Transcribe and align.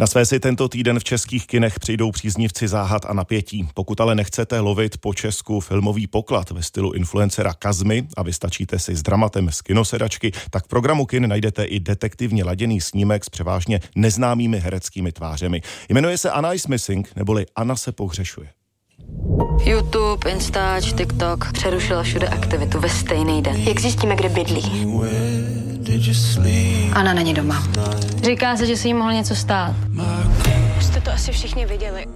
Na 0.00 0.06
své 0.06 0.26
si 0.26 0.40
tento 0.40 0.68
týden 0.68 0.98
v 0.98 1.04
českých 1.04 1.46
kinech 1.46 1.80
přijdou 1.80 2.10
příznivci 2.10 2.68
záhad 2.68 3.06
a 3.08 3.12
napětí. 3.12 3.68
Pokud 3.74 4.00
ale 4.00 4.14
nechcete 4.14 4.60
lovit 4.60 4.98
po 4.98 5.14
Česku 5.14 5.60
filmový 5.60 6.06
poklad 6.06 6.50
ve 6.50 6.62
stylu 6.62 6.92
influencera 6.92 7.52
Kazmy 7.52 8.06
a 8.16 8.22
vystačíte 8.22 8.78
si 8.78 8.96
s 8.96 9.02
dramatem 9.02 9.50
z 9.52 9.62
kinosedačky, 9.62 10.32
tak 10.50 10.64
v 10.64 10.68
programu 10.68 11.06
kin 11.06 11.28
najdete 11.28 11.64
i 11.64 11.80
detektivně 11.80 12.44
laděný 12.44 12.80
snímek 12.80 13.24
s 13.24 13.28
převážně 13.28 13.80
neznámými 13.94 14.60
hereckými 14.60 15.12
tvářemi. 15.12 15.60
Jmenuje 15.88 16.18
se 16.18 16.30
Anna 16.30 16.52
is 16.52 16.66
Missing, 16.66 17.16
neboli 17.16 17.46
Anna 17.56 17.76
se 17.76 17.92
pohřešuje. 17.92 18.48
YouTube, 19.64 20.30
Instač, 20.30 20.92
TikTok 20.92 21.52
přerušila 21.52 22.02
všude 22.02 22.28
aktivitu 22.28 22.80
ve 22.80 22.88
stejný 22.88 23.42
den. 23.42 23.56
Jak 23.56 23.80
zjistíme, 23.80 24.16
kde 24.16 24.28
bydlí? 24.28 24.86
Ana 26.92 27.14
není 27.14 27.34
doma. 27.34 27.68
Říká 28.24 28.56
se, 28.56 28.66
že 28.66 28.76
se 28.76 28.88
jí 28.88 28.94
mohlo 28.94 29.12
něco 29.12 29.34
stát. 29.34 29.74
Jste 30.80 31.00
to 31.00 31.10
asi 31.10 31.32
všichni 31.32 31.66
viděli. 31.66 32.06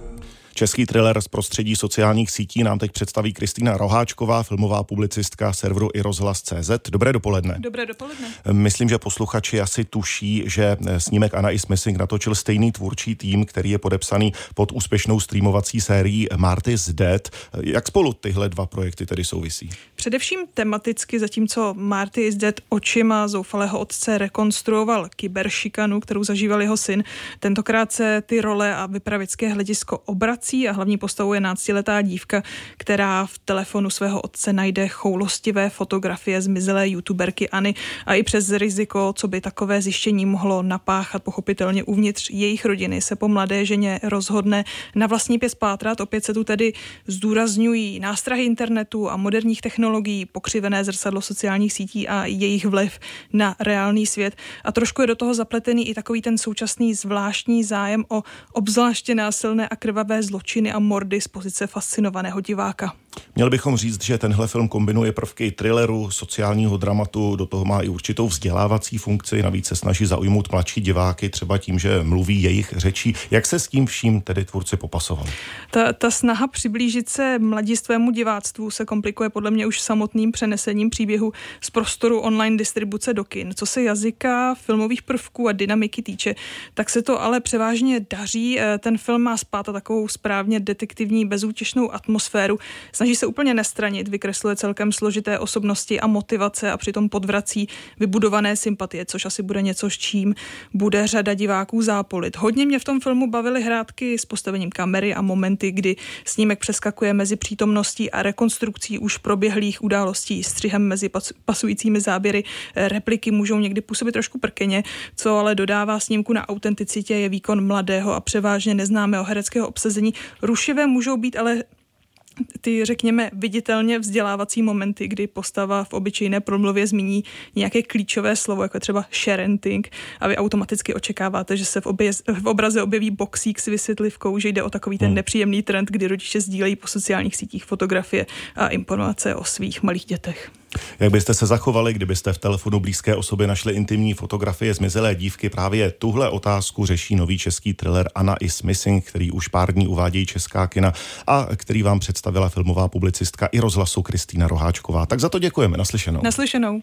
Český 0.53 0.85
thriller 0.85 1.21
z 1.21 1.27
prostředí 1.27 1.75
sociálních 1.75 2.31
sítí 2.31 2.63
nám 2.63 2.79
teď 2.79 2.91
představí 2.91 3.33
Kristýna 3.33 3.77
Roháčková, 3.77 4.43
filmová 4.43 4.83
publicistka 4.83 5.53
serveru 5.53 5.89
i 5.93 6.01
rozhlas.cz. 6.01 6.71
Dobré 6.89 7.13
dopoledne. 7.13 7.55
Dobré 7.59 7.85
dopoledne. 7.85 8.27
Myslím, 8.51 8.89
že 8.89 8.97
posluchači 8.97 9.61
asi 9.61 9.83
tuší, 9.83 10.43
že 10.45 10.77
snímek 10.97 11.33
Anna 11.33 11.49
is 11.49 11.67
Missing 11.67 11.97
natočil 11.97 12.35
stejný 12.35 12.71
tvůrčí 12.71 13.15
tým, 13.15 13.45
který 13.45 13.69
je 13.69 13.77
podepsaný 13.77 14.33
pod 14.53 14.71
úspěšnou 14.71 15.19
streamovací 15.19 15.81
sérií 15.81 16.27
Marty's 16.35 16.89
Dead. 16.89 17.29
Jak 17.63 17.87
spolu 17.87 18.13
tyhle 18.13 18.49
dva 18.49 18.65
projekty 18.65 19.05
tedy 19.05 19.23
souvisí? 19.23 19.69
Především 20.05 20.39
tematicky, 20.53 21.19
zatímco 21.19 21.73
Marty 21.77 22.21
is 22.21 22.35
Dead 22.35 22.59
očima 22.69 23.27
zoufalého 23.27 23.79
otce 23.79 24.17
rekonstruoval 24.17 25.09
kyberšikanu, 25.15 25.99
kterou 25.99 26.23
zažíval 26.23 26.61
jeho 26.61 26.77
syn, 26.77 27.03
tentokrát 27.39 27.91
se 27.91 28.23
ty 28.25 28.41
role 28.41 28.75
a 28.75 28.85
vypravické 28.85 29.49
hledisko 29.49 29.97
obrací 29.97 30.69
a 30.69 30.71
hlavní 30.71 30.97
postavou 30.97 31.33
je 31.33 31.39
náctiletá 31.39 32.01
dívka, 32.01 32.43
která 32.77 33.25
v 33.25 33.37
telefonu 33.37 33.89
svého 33.89 34.21
otce 34.21 34.53
najde 34.53 34.87
choulostivé 34.87 35.69
fotografie 35.69 36.41
zmizelé 36.41 36.89
youtuberkyAny 36.89 37.73
a 38.05 38.13
i 38.13 38.23
přes 38.23 38.51
riziko, 38.51 39.13
co 39.15 39.27
by 39.27 39.41
takové 39.41 39.81
zjištění 39.81 40.25
mohlo 40.25 40.63
napáchat 40.63 41.23
pochopitelně 41.23 41.83
uvnitř 41.83 42.29
jejich 42.29 42.65
rodiny, 42.65 43.01
se 43.01 43.15
po 43.15 43.27
mladé 43.27 43.65
ženě 43.65 43.99
rozhodne 44.03 44.65
na 44.95 45.07
vlastní 45.07 45.39
pěs 45.39 45.55
pátrat. 45.55 46.01
Opět 46.01 46.25
se 46.25 46.33
tu 46.33 46.43
tedy 46.43 46.73
zdůrazňují 47.07 47.99
nástrahy 47.99 48.43
internetu 48.43 49.09
a 49.09 49.17
moderních 49.17 49.61
technologií 49.61 49.94
technologií, 49.95 50.25
pokřivené 50.25 50.83
zrcadlo 50.83 51.21
sociálních 51.21 51.73
sítí 51.73 52.07
a 52.07 52.25
jejich 52.25 52.65
vliv 52.65 52.99
na 53.33 53.55
reálný 53.59 54.05
svět. 54.05 54.35
A 54.63 54.71
trošku 54.71 55.01
je 55.01 55.07
do 55.07 55.15
toho 55.15 55.33
zapletený 55.33 55.89
i 55.89 55.93
takový 55.93 56.21
ten 56.21 56.37
současný 56.37 56.93
zvláštní 56.93 57.63
zájem 57.63 58.05
o 58.09 58.23
obzvláště 58.53 59.15
násilné 59.15 59.69
a 59.69 59.75
krvavé 59.75 60.23
zločiny 60.23 60.71
a 60.71 60.79
mordy 60.79 61.21
z 61.21 61.27
pozice 61.27 61.67
fascinovaného 61.67 62.41
diváka. 62.41 62.93
Měli 63.37 63.49
bychom 63.49 63.77
říct, 63.77 64.03
že 64.03 64.17
tenhle 64.17 64.47
film 64.47 64.67
kombinuje 64.67 65.11
prvky 65.11 65.51
thrilleru, 65.51 66.11
sociálního 66.11 66.77
dramatu, 66.77 67.35
do 67.35 67.45
toho 67.45 67.65
má 67.65 67.81
i 67.81 67.89
určitou 67.89 68.27
vzdělávací 68.27 68.97
funkci, 68.97 69.43
navíc 69.43 69.67
se 69.67 69.75
snaží 69.75 70.05
zaujmout 70.05 70.51
mladší 70.51 70.81
diváky, 70.81 71.29
třeba 71.29 71.57
tím, 71.57 71.79
že 71.79 72.03
mluví 72.03 72.43
jejich 72.43 72.73
řečí. 72.77 73.13
Jak 73.31 73.45
se 73.45 73.59
s 73.59 73.67
tím 73.67 73.85
vším 73.85 74.21
tedy 74.21 74.45
tvůrci 74.45 74.77
popasovali? 74.77 75.31
Ta, 75.71 75.93
ta 75.93 76.11
snaha 76.11 76.47
přiblížit 76.47 77.09
se 77.09 77.39
mladistvému 77.39 78.11
diváctvu 78.11 78.71
se 78.71 78.85
komplikuje 78.85 79.29
podle 79.29 79.51
mě 79.51 79.67
už 79.67 79.81
samotným 79.81 80.31
přenesením 80.31 80.89
příběhu 80.89 81.33
z 81.61 81.69
prostoru 81.69 82.19
online 82.19 82.57
distribuce 82.57 83.13
do 83.13 83.23
kin. 83.23 83.53
Co 83.55 83.65
se 83.65 83.83
jazyka, 83.83 84.55
filmových 84.55 85.03
prvků 85.03 85.47
a 85.47 85.51
dynamiky 85.51 86.01
týče, 86.01 86.35
tak 86.73 86.89
se 86.89 87.01
to 87.01 87.21
ale 87.21 87.39
převážně 87.39 88.05
daří. 88.09 88.59
Eh, 88.59 88.77
ten 88.77 88.97
film 88.97 89.21
má 89.21 89.37
spát 89.37 89.65
takovou 89.65 90.07
správně 90.07 90.59
detektivní 90.59 91.25
bezútěšnou 91.25 91.93
atmosféru. 91.93 92.59
Snaží 92.91 93.15
se 93.15 93.24
úplně 93.25 93.53
nestranit, 93.53 94.07
vykresluje 94.07 94.55
celkem 94.55 94.91
složité 94.91 95.39
osobnosti 95.39 95.99
a 95.99 96.07
motivace 96.07 96.71
a 96.71 96.77
přitom 96.77 97.09
podvrací 97.09 97.67
vybudované 97.99 98.55
sympatie, 98.55 99.05
což 99.05 99.25
asi 99.25 99.43
bude 99.43 99.61
něco, 99.61 99.89
s 99.89 99.97
čím 99.97 100.35
bude 100.73 101.07
řada 101.07 101.33
diváků 101.33 101.81
zápolit. 101.81 102.37
Hodně 102.37 102.65
mě 102.65 102.79
v 102.79 102.83
tom 102.83 102.99
filmu 102.99 103.29
bavily 103.29 103.63
hrátky 103.63 104.17
s 104.17 104.25
postavením 104.25 104.69
kamery 104.69 105.15
a 105.15 105.21
momenty, 105.21 105.71
kdy 105.71 105.95
snímek 106.25 106.59
přeskakuje 106.59 107.13
mezi 107.13 107.35
přítomností 107.35 108.11
a 108.11 108.23
rekonstrukcí 108.23 108.99
už 108.99 109.17
proběhlých 109.17 109.83
událostí, 109.83 110.43
střihem 110.43 110.87
mezi 110.87 111.09
pasujícími 111.45 112.01
záběry. 112.01 112.43
Repliky 112.75 113.31
můžou 113.31 113.59
někdy 113.59 113.81
působit 113.81 114.11
trošku 114.11 114.39
prkeně, 114.39 114.83
co 115.15 115.37
ale 115.37 115.55
dodává 115.55 115.99
snímku 115.99 116.33
na 116.33 116.49
autenticitě 116.49 117.15
je 117.15 117.29
výkon 117.29 117.67
mladého 117.67 118.13
a 118.13 118.19
převážně 118.19 118.73
neznámého 118.73 119.23
hereckého 119.23 119.67
obsazení. 119.67 120.13
Rušivé 120.41 120.87
můžou 120.87 121.17
být 121.17 121.37
ale 121.37 121.63
ty, 122.61 122.85
řekněme, 122.85 123.29
viditelně 123.33 123.99
vzdělávací 123.99 124.61
momenty, 124.61 125.07
kdy 125.07 125.27
postava 125.27 125.83
v 125.83 125.93
obyčejné 125.93 126.39
promluvě 126.39 126.87
zmíní 126.87 127.23
nějaké 127.55 127.83
klíčové 127.83 128.35
slovo, 128.35 128.63
jako 128.63 128.79
třeba 128.79 129.05
sharenting, 129.13 129.89
a 130.19 130.27
vy 130.27 130.37
automaticky 130.37 130.93
očekáváte, 130.93 131.57
že 131.57 131.65
se 131.65 131.81
v, 131.81 131.85
obě, 131.85 132.11
v 132.41 132.47
obraze 132.47 132.83
objeví 132.83 133.11
boxík 133.11 133.59
s 133.59 133.65
vysvětlivkou, 133.65 134.39
že 134.39 134.49
jde 134.49 134.63
o 134.63 134.69
takový 134.69 134.97
ten 134.97 135.07
hmm. 135.07 135.15
nepříjemný 135.15 135.61
trend, 135.63 135.89
kdy 135.91 136.07
rodiče 136.07 136.41
sdílejí 136.41 136.75
po 136.75 136.87
sociálních 136.87 137.35
sítích 137.35 137.65
fotografie 137.65 138.25
a 138.55 138.67
informace 138.67 139.35
o 139.35 139.43
svých 139.43 139.83
malých 139.83 140.05
dětech. 140.05 140.51
Jak 140.99 141.11
byste 141.11 141.33
se 141.33 141.45
zachovali, 141.45 141.93
kdybyste 141.93 142.33
v 142.33 142.37
telefonu 142.37 142.79
blízké 142.79 143.15
osoby 143.15 143.47
našli 143.47 143.73
intimní 143.73 144.13
fotografie 144.13 144.73
zmizelé 144.73 145.15
dívky? 145.15 145.49
Právě 145.49 145.91
tuhle 145.91 146.29
otázku 146.29 146.85
řeší 146.85 147.15
nový 147.15 147.37
český 147.37 147.73
thriller 147.73 148.09
Anna 148.15 148.35
is 148.39 148.61
Missing, 148.61 149.05
který 149.05 149.31
už 149.31 149.47
pár 149.47 149.73
dní 149.73 149.87
uvádějí 149.87 150.25
česká 150.25 150.67
kina 150.67 150.93
a 151.27 151.47
který 151.55 151.83
vám 151.83 151.99
představila 151.99 152.49
filmová 152.49 152.87
publicistka 152.87 153.45
i 153.45 153.59
rozhlasu 153.59 154.01
Kristýna 154.01 154.47
Roháčková. 154.47 155.05
Tak 155.05 155.19
za 155.19 155.29
to 155.29 155.39
děkujeme. 155.39 155.77
Naslyšenou. 155.77 156.21
Naslyšenou. 156.23 156.81